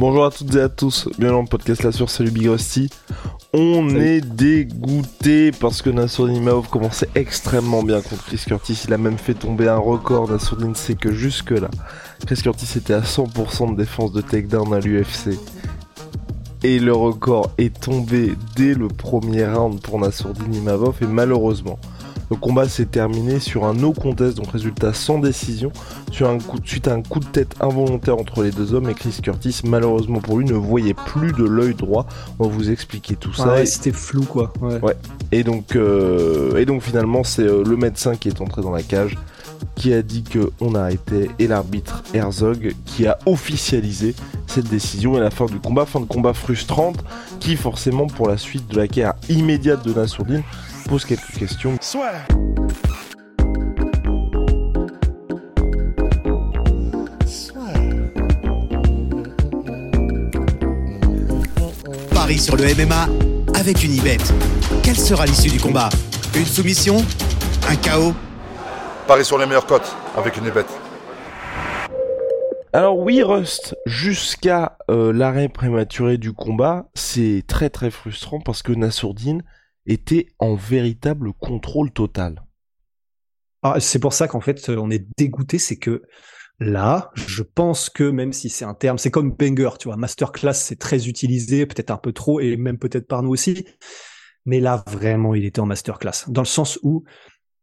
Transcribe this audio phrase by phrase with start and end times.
[0.00, 2.88] Bonjour à toutes et à tous, bienvenue dans le podcast La sur Salut Big Rusty.
[3.52, 8.80] On est dégoûté parce que Nassourdine Imavov commençait extrêmement bien contre Chris Curtis.
[8.86, 10.30] Il a même fait tomber un record.
[10.30, 11.66] Nassourdine sait que jusque là,
[12.24, 15.36] Chris Curtis était à 100% de défense de takedown à l'UFC.
[16.62, 21.80] Et le record est tombé dès le premier round pour Nassourdine Imavov et malheureusement,
[22.30, 25.72] le combat s'est terminé sur un no contest, donc résultat sans décision,
[26.10, 28.88] sur un coup, suite à un coup de tête involontaire entre les deux hommes.
[28.90, 32.06] Et Chris Curtis, malheureusement pour lui, ne voyait plus de l'œil droit.
[32.38, 33.48] On va vous expliquer tout ça.
[33.48, 34.52] Ouais, c'était flou quoi.
[34.60, 34.80] Ouais.
[34.80, 34.96] Ouais.
[35.32, 38.82] Et donc, euh, et donc finalement, c'est euh, le médecin qui est entré dans la
[38.82, 39.16] cage,
[39.74, 44.14] qui a dit que on arrêtait, et l'arbitre Herzog qui a officialisé
[44.46, 47.04] cette décision et la fin du combat, fin de combat frustrante,
[47.40, 50.42] qui forcément pour la suite de la carrière immédiate de Nassourdine
[50.88, 51.76] pose quelques questions.
[51.82, 52.12] Soit.
[62.14, 63.06] Paris sur le MMA
[63.54, 64.16] avec une ibet.
[64.82, 65.90] Quelle sera l'issue du combat?
[66.34, 66.96] Une soumission?
[67.68, 68.14] Un chaos?
[69.06, 70.70] Paris sur les meilleures cotes avec une bête.
[72.72, 78.72] Alors oui, Rust, jusqu'à euh, l'arrêt prématuré du combat, c'est très très frustrant parce que
[78.72, 79.42] Nassourdine
[79.88, 82.44] était en véritable contrôle total.
[83.62, 86.02] Ah, c'est pour ça qu'en fait, on est dégoûté, c'est que
[86.60, 90.54] là, je pense que même si c'est un terme, c'est comme banger, tu vois, masterclass,
[90.54, 93.66] c'est très utilisé, peut-être un peu trop, et même peut-être par nous aussi.
[94.44, 96.28] Mais là, vraiment, il était en masterclass.
[96.28, 97.04] Dans le sens où,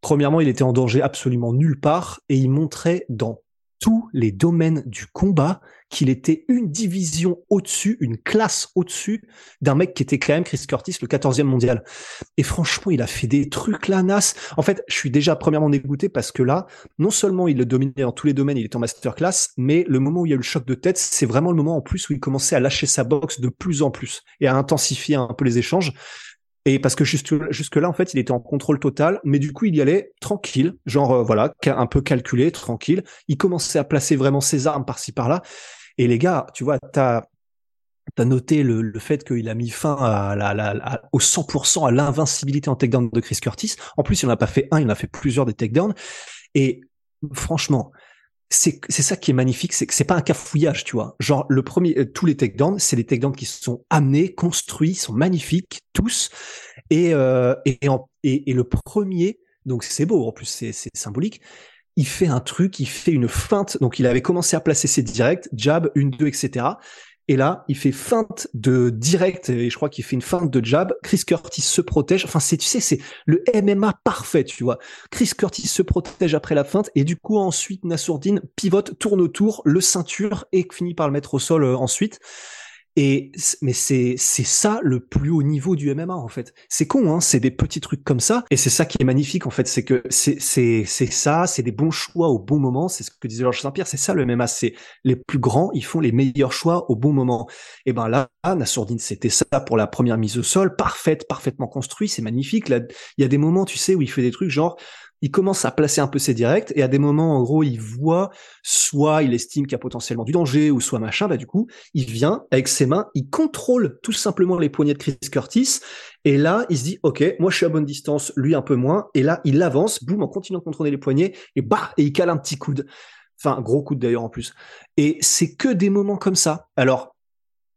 [0.02, 3.40] premièrement, il était en danger absolument nulle part, et il montrait dans
[3.86, 9.22] tous les domaines du combat qu'il était une division au-dessus, une classe au-dessus
[9.62, 11.84] d'un mec qui était quand même Chris Curtis, le 14e mondial.
[12.38, 14.34] Et franchement, il a fait des trucs là, Nas.
[14.58, 16.66] En fait, je suis déjà premièrement dégoûté parce que là,
[16.98, 20.00] non seulement il le dominait dans tous les domaines, il était en masterclass, mais le
[20.00, 21.82] moment où il y a eu le choc de tête, c'est vraiment le moment en
[21.82, 25.14] plus où il commençait à lâcher sa boxe de plus en plus et à intensifier
[25.14, 25.94] un peu les échanges.
[26.68, 29.66] Et parce que jusque là, en fait, il était en contrôle total, mais du coup,
[29.66, 33.04] il y allait tranquille, genre euh, voilà, un peu calculé, tranquille.
[33.28, 35.44] Il commençait à placer vraiment ses armes par-ci par-là.
[36.00, 37.22] Et les gars, tu vois, t'as
[38.18, 43.20] noté le, fait qu'il a mis fin à au 100% à l'invincibilité en takedown de
[43.20, 43.76] Chris Curtis.
[43.96, 45.94] En plus, il en a pas fait un, il en a fait plusieurs des takedowns.
[46.56, 46.82] Et
[47.34, 47.92] franchement,
[48.50, 51.16] c'est ça qui est magnifique, c'est que c'est pas un cafouillage, tu vois.
[51.20, 55.14] Genre le premier, euh, tous les takedowns, c'est des takedowns qui sont amenés, construits, sont
[55.14, 56.30] magnifiques tous.
[56.90, 57.80] Et euh, et,
[58.24, 61.42] et, et le premier, donc c'est beau en plus, c'est c'est symbolique.
[61.98, 63.78] Il fait un truc, il fait une feinte.
[63.80, 66.66] Donc il avait commencé à placer ses directs, jab, une, deux, etc.
[67.28, 70.64] Et là, il fait feinte de direct, et je crois qu'il fait une feinte de
[70.64, 70.94] jab.
[71.02, 72.24] Chris Curtis se protège.
[72.26, 74.78] Enfin, c'est, tu sais, c'est le MMA parfait, tu vois.
[75.10, 79.64] Chris Curtis se protège après la feinte, et du coup, ensuite, Nassourdine pivote, tourne autour,
[79.66, 82.20] le ceinture, et finit par le mettre au sol euh, ensuite.
[82.98, 86.54] Et mais c'est c'est ça le plus haut niveau du MMA en fait.
[86.70, 89.46] C'est con hein, c'est des petits trucs comme ça et c'est ça qui est magnifique
[89.46, 92.88] en fait, c'est que c'est c'est c'est ça, c'est des bons choix au bon moment,
[92.88, 95.84] c'est ce que disait Georges Saint-Pierre, c'est ça le MMA, c'est les plus grands, ils
[95.84, 97.50] font les meilleurs choix au bon moment.
[97.86, 102.08] Et ben là, Nassourdine, c'était ça pour la première mise au sol, parfaite, parfaitement construit,
[102.08, 102.70] c'est magnifique.
[102.70, 102.80] Là,
[103.18, 104.78] il y a des moments, tu sais, où il fait des trucs genre
[105.26, 107.82] il commence à placer un peu ses directs et à des moments en gros il
[107.82, 108.30] voit
[108.62, 111.66] soit il estime qu'il y a potentiellement du danger ou soit machin bah du coup
[111.96, 115.80] il vient avec ses mains il contrôle tout simplement les poignets de Chris Curtis
[116.26, 118.76] et là il se dit ok moi je suis à bonne distance lui un peu
[118.76, 122.04] moins et là il avance boum en continuant de contrôler les poignets et bah et
[122.04, 122.86] il cale un petit coude.
[123.44, 124.54] Enfin gros coude d'ailleurs en plus.
[124.96, 126.68] Et c'est que des moments comme ça.
[126.76, 127.15] Alors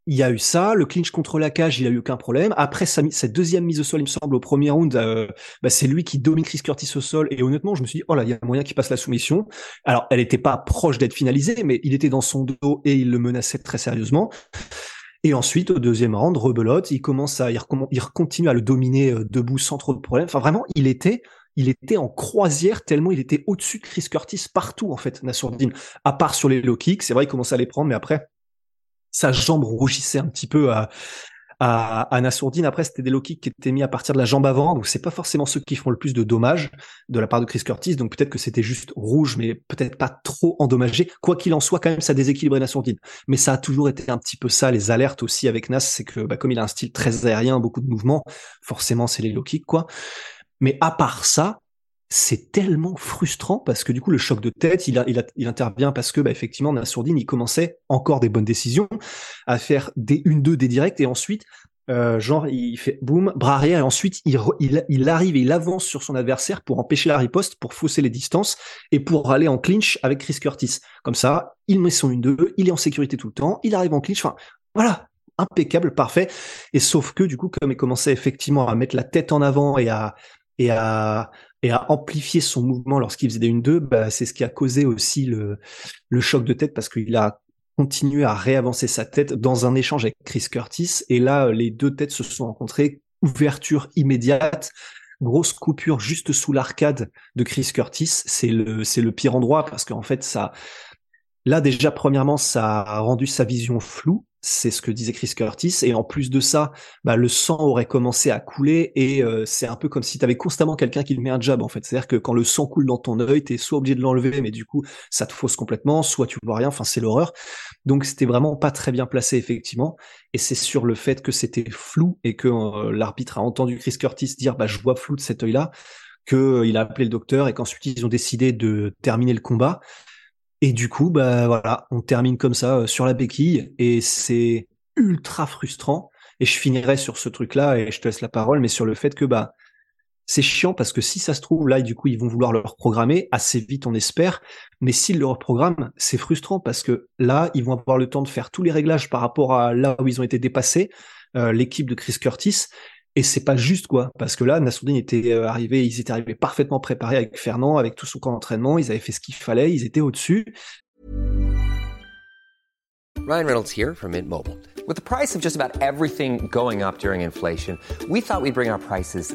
[0.09, 2.55] il y a eu ça, le clinch contre la cage, il a eu aucun problème.
[2.57, 5.29] Après sa, cette deuxième mise au sol, il me semble, au premier round, euh,
[5.63, 7.29] bah, c'est lui qui domine Chris Curtis au sol.
[7.31, 8.97] Et honnêtement, je me suis dit, oh là, il y a moyen qu'il passe la
[8.97, 9.47] soumission.
[9.85, 13.11] Alors, elle n'était pas proche d'être finalisée, mais il était dans son dos et il
[13.11, 14.31] le menaçait très sérieusement.
[15.25, 17.61] Et ensuite, au deuxième round, rebelote, il commence à, il,
[17.91, 20.25] il continue à le dominer euh, debout sans trop de problèmes.
[20.25, 21.21] Enfin, vraiment, il était,
[21.55, 25.75] il était en croisière tellement il était au-dessus de Chris Curtis partout, en fait, Nassourdine.
[26.05, 28.29] À part sur les low kicks, c'est vrai, il commençait à les prendre, mais après,
[29.11, 30.89] sa jambe rougissait un petit peu à,
[31.61, 32.65] à, à Nassourdine.
[32.65, 34.87] Après, c'était des low kicks qui étaient mis à partir de la jambe avant, donc
[34.87, 36.71] c'est pas forcément ceux qui font le plus de dommages
[37.09, 37.97] de la part de Chris Curtis.
[37.97, 41.11] Donc peut-être que c'était juste rouge, mais peut-être pas trop endommagé.
[41.21, 42.97] Quoi qu'il en soit, quand même, ça déséquilibrait Nassourdine.
[43.27, 46.05] Mais ça a toujours été un petit peu ça, les alertes aussi avec Nas, c'est
[46.05, 48.23] que bah, comme il a un style très aérien, beaucoup de mouvements,
[48.63, 49.87] forcément c'est les low kicks, quoi.
[50.61, 51.61] Mais à part ça,
[52.09, 55.93] c'est tellement frustrant parce que du coup le choc de tête il, il, il intervient
[55.93, 58.89] parce que bah, effectivement Nassourdine il commençait encore des bonnes décisions
[59.47, 61.45] à faire des 1-2 des directs et ensuite
[61.91, 65.53] euh, genre il fait boum bras arrière et ensuite il, il, il, arrive et il
[65.53, 68.59] avance sur son adversaire pour empêcher la riposte pour fausser les distances
[68.93, 70.81] et pour aller en clinch avec Chris Curtis.
[71.03, 73.95] Comme ça il met son 1-2 il est en sécurité tout le temps il arrive
[73.95, 74.37] en clinch enfin
[74.75, 75.09] voilà
[75.39, 76.29] impeccable parfait.
[76.73, 79.79] Et sauf que du coup comme il commençait effectivement à mettre la tête en avant
[79.79, 80.15] et à
[80.59, 81.31] et à
[81.63, 84.85] et à amplifier son mouvement lorsqu'il faisait des 1-2, bah, c'est ce qui a causé
[84.85, 85.59] aussi le,
[86.09, 87.41] le choc de tête parce qu'il a
[87.77, 91.03] continué à réavancer sa tête dans un échange avec Chris Curtis.
[91.09, 94.73] Et là, les deux têtes se sont rencontrées, ouverture immédiate,
[95.21, 98.09] grosse coupure juste sous l'arcade de Chris Curtis.
[98.27, 100.53] C'est le, c'est le pire endroit parce qu'en fait, ça,
[101.45, 105.75] là, déjà, premièrement, ça a rendu sa vision floue c'est ce que disait Chris Curtis.
[105.83, 106.73] Et en plus de ça,
[107.05, 110.25] bah, le sang aurait commencé à couler et euh, c'est un peu comme si tu
[110.25, 111.85] avais constamment quelqu'un qui te met un jab en fait.
[111.85, 114.41] C'est-à-dire que quand le sang coule dans ton œil, tu es soit obligé de l'enlever,
[114.41, 116.69] mais du coup ça te fausse complètement, soit tu vois rien.
[116.69, 117.33] Enfin, c'est l'horreur.
[117.85, 119.97] Donc c'était vraiment pas très bien placé effectivement.
[120.33, 123.97] Et c'est sur le fait que c'était flou et que euh, l'arbitre a entendu Chris
[123.99, 125.71] Curtis dire bah je vois flou de cet œil-là
[126.29, 129.81] qu'il a appelé le docteur et qu'ensuite ils ont décidé de terminer le combat.
[130.61, 134.69] Et du coup, bah voilà, on termine comme ça euh, sur la béquille et c'est
[134.97, 136.11] ultra frustrant.
[136.41, 138.95] Et je finirai sur ce truc-là et je te laisse la parole, mais sur le
[138.95, 139.55] fait que bah
[140.29, 142.59] c'est chiant parce que si ça se trouve là, du coup, ils vont vouloir le
[142.59, 144.43] reprogrammer assez vite, on espère.
[144.83, 148.29] Mais s'ils le reprogramment, c'est frustrant parce que là, ils vont avoir le temps de
[148.29, 150.91] faire tous les réglages par rapport à là où ils ont été dépassés,
[151.35, 152.67] euh, l'équipe de Chris Curtis.
[153.17, 156.35] Et c'est pas juste quoi, parce que là, Nassourdine était euh, arrivé, ils étaient arrivés
[156.35, 159.73] parfaitement préparés avec Fernand, avec tout son camp d'entraînement, ils avaient fait ce qu'il fallait,
[159.73, 160.47] ils étaient au-dessus.
[163.27, 164.57] Ryan Reynolds here from Mint Mobile.
[164.87, 167.79] With the price of just about everything going up during inflation,
[168.09, 169.35] we thought we'd bring our prices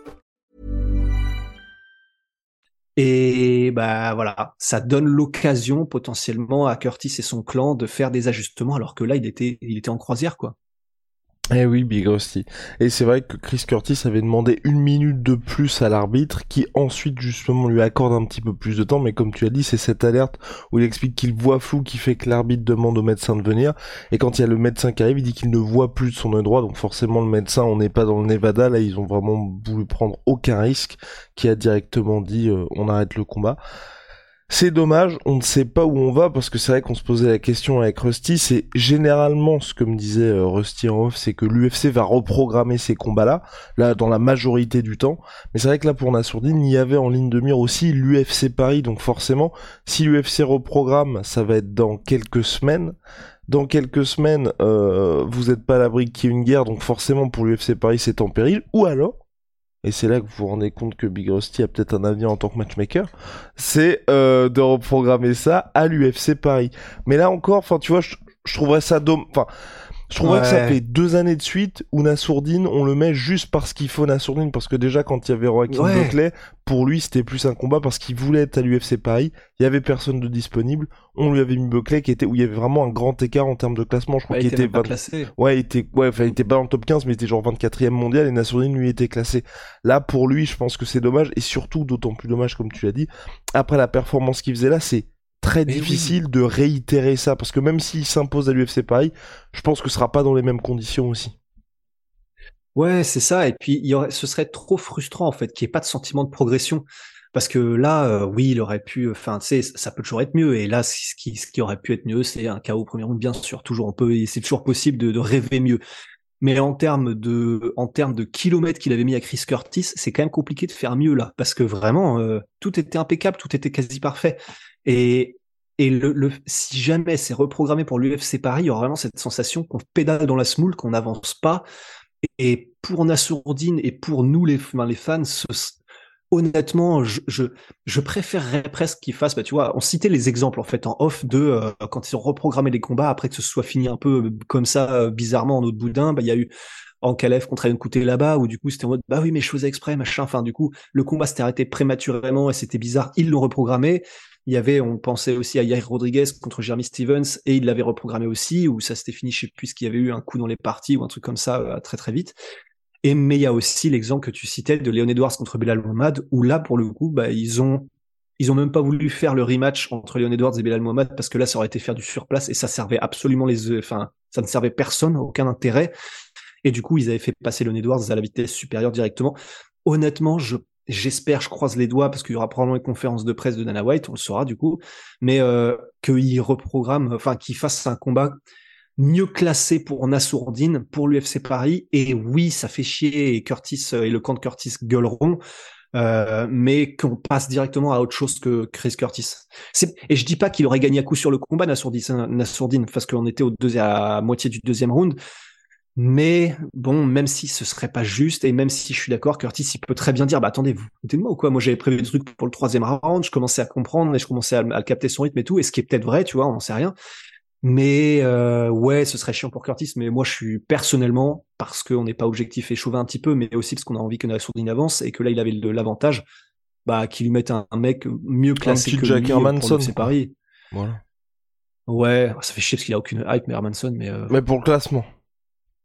[2.97, 8.27] Et bah voilà, ça donne l'occasion potentiellement à Curtis et son clan de faire des
[8.27, 10.55] ajustements alors que là il était il était en croisière quoi.
[11.49, 12.45] Eh oui, Big Rusty.
[12.79, 16.65] Et c'est vrai que Chris Curtis avait demandé une minute de plus à l'arbitre, qui
[16.75, 19.63] ensuite justement lui accorde un petit peu plus de temps, mais comme tu as dit,
[19.63, 20.39] c'est cette alerte
[20.71, 23.73] où il explique qu'il voit flou qui fait que l'arbitre demande au médecin de venir,
[24.13, 26.11] et quand il y a le médecin qui arrive, il dit qu'il ne voit plus
[26.11, 28.79] de son œil droit, donc forcément le médecin, on n'est pas dans le Nevada, là
[28.79, 30.97] ils ont vraiment voulu prendre aucun risque,
[31.35, 33.57] qui a directement dit euh, on arrête le combat.
[34.53, 37.03] C'est dommage, on ne sait pas où on va parce que c'est vrai qu'on se
[37.03, 41.15] posait la question avec Rusty, c'est généralement ce que me disait euh, Rusty en off,
[41.15, 43.43] c'est que l'UFC va reprogrammer ces combats-là,
[43.77, 45.19] là dans la majorité du temps,
[45.53, 47.93] mais c'est vrai que là pour Nassourdine, il y avait en ligne de mire aussi
[47.93, 49.53] l'UFC Paris, donc forcément,
[49.85, 52.91] si l'UFC reprogramme, ça va être dans quelques semaines,
[53.47, 56.83] dans quelques semaines, euh, vous n'êtes pas à l'abri qu'il y ait une guerre, donc
[56.83, 59.20] forcément pour l'UFC Paris c'est en péril, ou alors,
[59.83, 62.31] et c'est là que vous vous rendez compte que Big Rusty a peut-être un avenir
[62.31, 63.09] en tant que matchmaker,
[63.55, 66.69] c'est euh, de reprogrammer ça à l'UFC Paris.
[67.07, 68.15] Mais là encore, enfin tu vois, je,
[68.53, 69.25] trouverais ça dommage.
[69.31, 69.47] Enfin,
[70.11, 73.49] je trouverais que ça fait deux années de suite où Nassourdine, on le met juste
[73.49, 76.03] parce qu'il faut Nassourdine, parce que déjà quand il y avait Joaquin Ouais.
[76.03, 76.31] Buckley,
[76.65, 79.65] pour lui c'était plus un combat parce qu'il voulait être à l'UFC Paris, il y
[79.65, 82.53] avait personne de disponible, on lui avait mis Buckley qui était où il y avait
[82.55, 84.63] vraiment un grand écart en termes de classement, je crois Ouais, qu'il il était était
[84.63, 85.27] même pas 20 classé.
[85.37, 87.27] Ouais, il était, ouais, enfin, il était pas dans le top 15, mais il était
[87.27, 89.43] genre 24e mondial et Nassourdine lui était classé.
[89.83, 92.85] Là, pour lui, je pense que c'est dommage et surtout d'autant plus dommage, comme tu
[92.85, 93.07] l'as dit,
[93.53, 95.05] après la performance qu'il faisait là, c'est
[95.41, 99.11] très Mais difficile de réitérer ça parce que même s'il s'impose à l'UFC Paris,
[99.53, 101.37] je pense que ce sera pas dans les mêmes conditions aussi.
[102.75, 103.47] Ouais, c'est ça.
[103.47, 105.81] Et puis, il y aurait, ce serait trop frustrant, en fait, qu'il n'y ait pas
[105.81, 106.85] de sentiment de progression.
[107.33, 110.35] Parce que là, euh, oui, il aurait pu, enfin, tu sais, ça peut toujours être
[110.35, 110.57] mieux.
[110.57, 113.03] Et là, ce qui, ce qui aurait pu être mieux, c'est un KO au premier
[113.03, 113.63] round, bien sûr.
[113.63, 115.79] Toujours, on peut, c'est toujours possible de, de rêver mieux.
[116.41, 120.11] Mais en termes de, en termes de kilomètres qu'il avait mis à Chris Curtis, c'est
[120.11, 123.55] quand même compliqué de faire mieux là, parce que vraiment, euh, tout était impeccable, tout
[123.55, 124.37] était quasi parfait.
[124.85, 125.37] Et,
[125.77, 129.19] et le, le, si jamais c'est reprogrammé pour l'UFC Paris, il y aura vraiment cette
[129.19, 131.63] sensation qu'on pédale dans la smoule, qu'on n'avance pas.
[132.37, 135.23] Et pour Nassourdine et pour nous les, les fans,
[136.31, 137.43] honnêtement, je, je,
[137.85, 140.95] je préférerais presque qu'ils fassent, bah, tu vois, on citait les exemples en fait en
[140.99, 143.97] off de euh, quand ils ont reprogrammé les combats après que ce soit fini un
[143.97, 146.49] peu euh, comme ça, euh, bizarrement en autre boudin, bah, il y a eu
[147.01, 149.41] en Calef contre Ayon Couté là-bas, où du coup c'était en mode, bah oui, mais
[149.41, 153.11] je faisais exprès, machin, enfin, du coup, le combat s'était arrêté prématurément et c'était bizarre,
[153.17, 154.03] ils l'ont reprogrammé.
[154.47, 157.83] Il y avait, on pensait aussi à Yair Rodriguez contre Jeremy Stevens et il l'avait
[157.83, 160.47] reprogrammé aussi, où ça s'était fini, je sais plus, y avait eu un coup dans
[160.47, 162.33] les parties ou un truc comme ça très très vite.
[163.03, 165.79] Et mais il y a aussi l'exemple que tu citais de Léon Edwards contre Belal
[165.79, 167.87] Mohamed, où là pour le coup, bah, ils ont
[168.39, 171.29] ils ont même pas voulu faire le rematch entre Léon Edwards et Belal Mohamed parce
[171.29, 174.41] que là ça aurait été faire du surplace et ça servait absolument les enfin ça
[174.41, 175.91] ne servait personne, aucun intérêt.
[176.63, 179.35] Et du coup, ils avaient fait passer Léon Edwards à la vitesse supérieure directement.
[179.85, 183.33] Honnêtement, je j'espère, je croise les doigts parce qu'il y aura probablement une conférence de
[183.33, 184.79] presse de Dana White, on le saura du coup,
[185.21, 188.31] mais euh, qu'il reprogramme, enfin qu'il fasse un combat
[188.97, 191.87] mieux classé pour Nassourdine, pour l'UFC Paris.
[191.91, 195.39] Et oui, ça fait chier et Curtis euh, et le camp de Curtis gueuleront.
[195.93, 199.33] Euh, mais qu'on passe directement à autre chose que Chris Curtis.
[200.07, 203.25] Et je dis pas qu'il aurait gagné à coup sur le combat Nassourdine, parce qu'on
[203.25, 205.19] était au deuxième, à moitié du deuxième round.
[205.97, 209.69] Mais bon, même si ce serait pas juste, et même si je suis d'accord, Curtis,
[209.75, 211.49] il peut très bien dire, bah attendez, vous foutez de moi ou quoi?
[211.49, 214.25] Moi j'avais prévu des trucs pour le troisième round, je commençais à comprendre et je
[214.25, 216.37] commençais à, à capter son rythme et tout, et ce qui est peut-être vrai, tu
[216.37, 216.93] vois, on n'en sait rien.
[217.63, 219.93] Mais euh, ouais, ce serait chiant pour Curtis.
[219.95, 223.35] Mais moi, je suis personnellement, parce qu'on n'est pas objectif et chauvin un petit peu,
[223.35, 226.23] mais aussi parce qu'on a envie que Nassourdine avance et que là, il avait l'avantage,
[226.85, 230.33] bah, qu'il lui mette un, mec mieux classé que Jack lui Hermanson, c'est Paris.
[230.71, 231.01] Voilà.
[231.87, 234.09] Ouais, ça fait chier parce qu'il a aucune hype, mais Hermanson, mais.
[234.09, 234.25] Euh...
[234.29, 235.05] Mais pour le classement.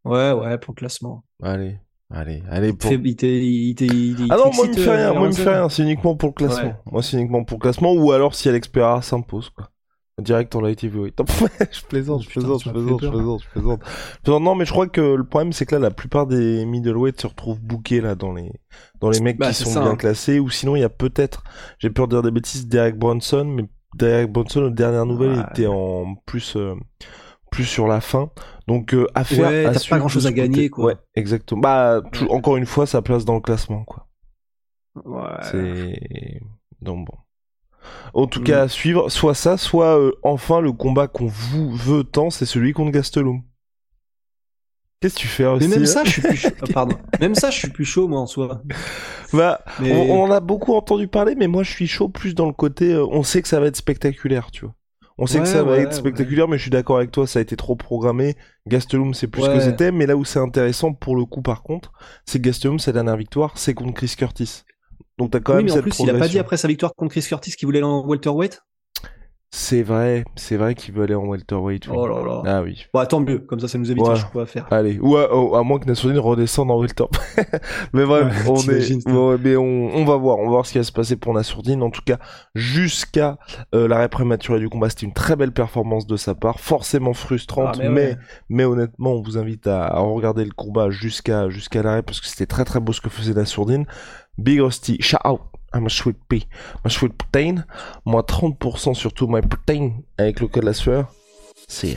[0.07, 1.25] Ouais, ouais, pour le classement.
[1.43, 1.79] Allez.
[2.09, 2.73] Allez, allez.
[2.73, 2.93] Pour...
[2.93, 5.13] Il il ah non, moi, il me fait rien.
[5.13, 5.69] Moi, il me fait rien.
[5.69, 6.75] C'est uniquement pour le classement.
[6.91, 7.93] Moi, c'est uniquement pour le classement.
[7.93, 9.71] Ou alors si Alex Pereira s'impose, quoi.
[10.23, 11.21] Direct en light heavyweight.
[11.71, 13.83] je plaisante, je plaisante, je plaisante, je plaisante, je plaisante.
[14.27, 17.27] Non, mais je crois que le problème, c'est que là, la plupart des middleweight se
[17.27, 18.51] retrouvent bookés, là, dans les,
[19.01, 19.97] dans les mecs bah, qui sont ça, bien hein.
[19.97, 21.45] classés, ou sinon, il y a peut-être,
[21.79, 25.45] j'ai peur de dire des bêtises, Derek Bronson, mais Derek Bronson, aux dernières nouvelles, Ouais.
[25.49, 26.75] il était en plus, euh,
[27.51, 28.31] plus sur la fin.
[28.67, 30.43] Donc, euh, à faire, Ouais, à t'as pas suivre grand-chose de à côté.
[30.49, 30.85] gagner, quoi.
[30.87, 31.61] Ouais, exactement.
[31.61, 34.07] Bah, tout- encore une fois, sa place dans le classement, quoi.
[35.05, 35.31] Ouais.
[35.51, 36.41] C'est
[36.81, 37.15] donc bon.
[38.15, 42.03] En tout cas, à suivre, soit ça, soit euh, enfin le combat qu'on vous veut
[42.03, 43.43] tant, c'est celui contre Gastelum.
[45.01, 46.49] Qu'est-ce que tu fais Mais aussi même hein ça, je suis plus chaud.
[46.63, 46.97] Ah, Pardon.
[47.21, 48.63] Même ça, je suis plus chaud, moi, en soi.
[49.33, 52.53] Bah, Mais- on, a beaucoup entendu parler, mais moi je suis chaud plus dans le
[52.55, 54.75] côté, euh, on sait que ça va être spectaculaire, tu vois.
[55.19, 57.39] On sait que ça va ouais, être spectaculaire, mais je suis d'accord avec toi, ça
[57.39, 58.37] a été trop programmé.
[58.67, 61.63] Gastelum, c'est plus ce que c'était, mais là où c'est intéressant pour le coup, par
[61.63, 61.93] contre,
[62.27, 64.65] c'est que Gastelum, sa dernière victoire, c'est contre Chris Curtis.
[65.19, 66.69] Donc t'as quand oui, même mais en cette plus, il a pas dit après sa
[66.69, 68.61] victoire contre Chris Curtis qu'il voulait aller en welterweight?
[69.51, 71.87] C'est vrai, c'est vrai qu'il veut aller en welterweight.
[71.89, 71.95] oui.
[71.97, 72.43] Oh là là.
[72.45, 72.85] Ah oui.
[72.93, 73.39] Bon, tant mieux.
[73.39, 74.11] Comme ça, ça nous évite Ouais.
[74.11, 74.67] un choix à faire.
[74.71, 77.05] Allez, ou à, moins que Nassourdine redescende en welter.
[77.95, 79.11] mais bref, Ouais, on t'imagines, est, ça.
[79.15, 79.63] ouais, mais on,
[79.97, 81.83] on va voir, on va voir ce qui va se passer pour Nassourdine.
[81.83, 82.19] En tout cas,
[82.55, 83.39] jusqu'à
[83.75, 87.77] euh, l'arrêt prématuré du combat, c'était une très belle performance de sa part, forcément frustrante,
[87.81, 88.17] Ah, mais mais, ouais.
[88.51, 92.27] mais honnêtement, on vous invite à, à regarder le combat jusqu'à jusqu'à l'arrêt parce que
[92.27, 93.87] c'était très très beau ce que faisait Nassourdine.
[94.39, 95.17] Big Rusty, shout
[95.77, 96.47] à ma sweet pea,
[96.85, 97.65] ma sweet protein,
[98.05, 101.13] moi 30% sur tout my protein avec le code la sueur.
[101.69, 101.97] C'est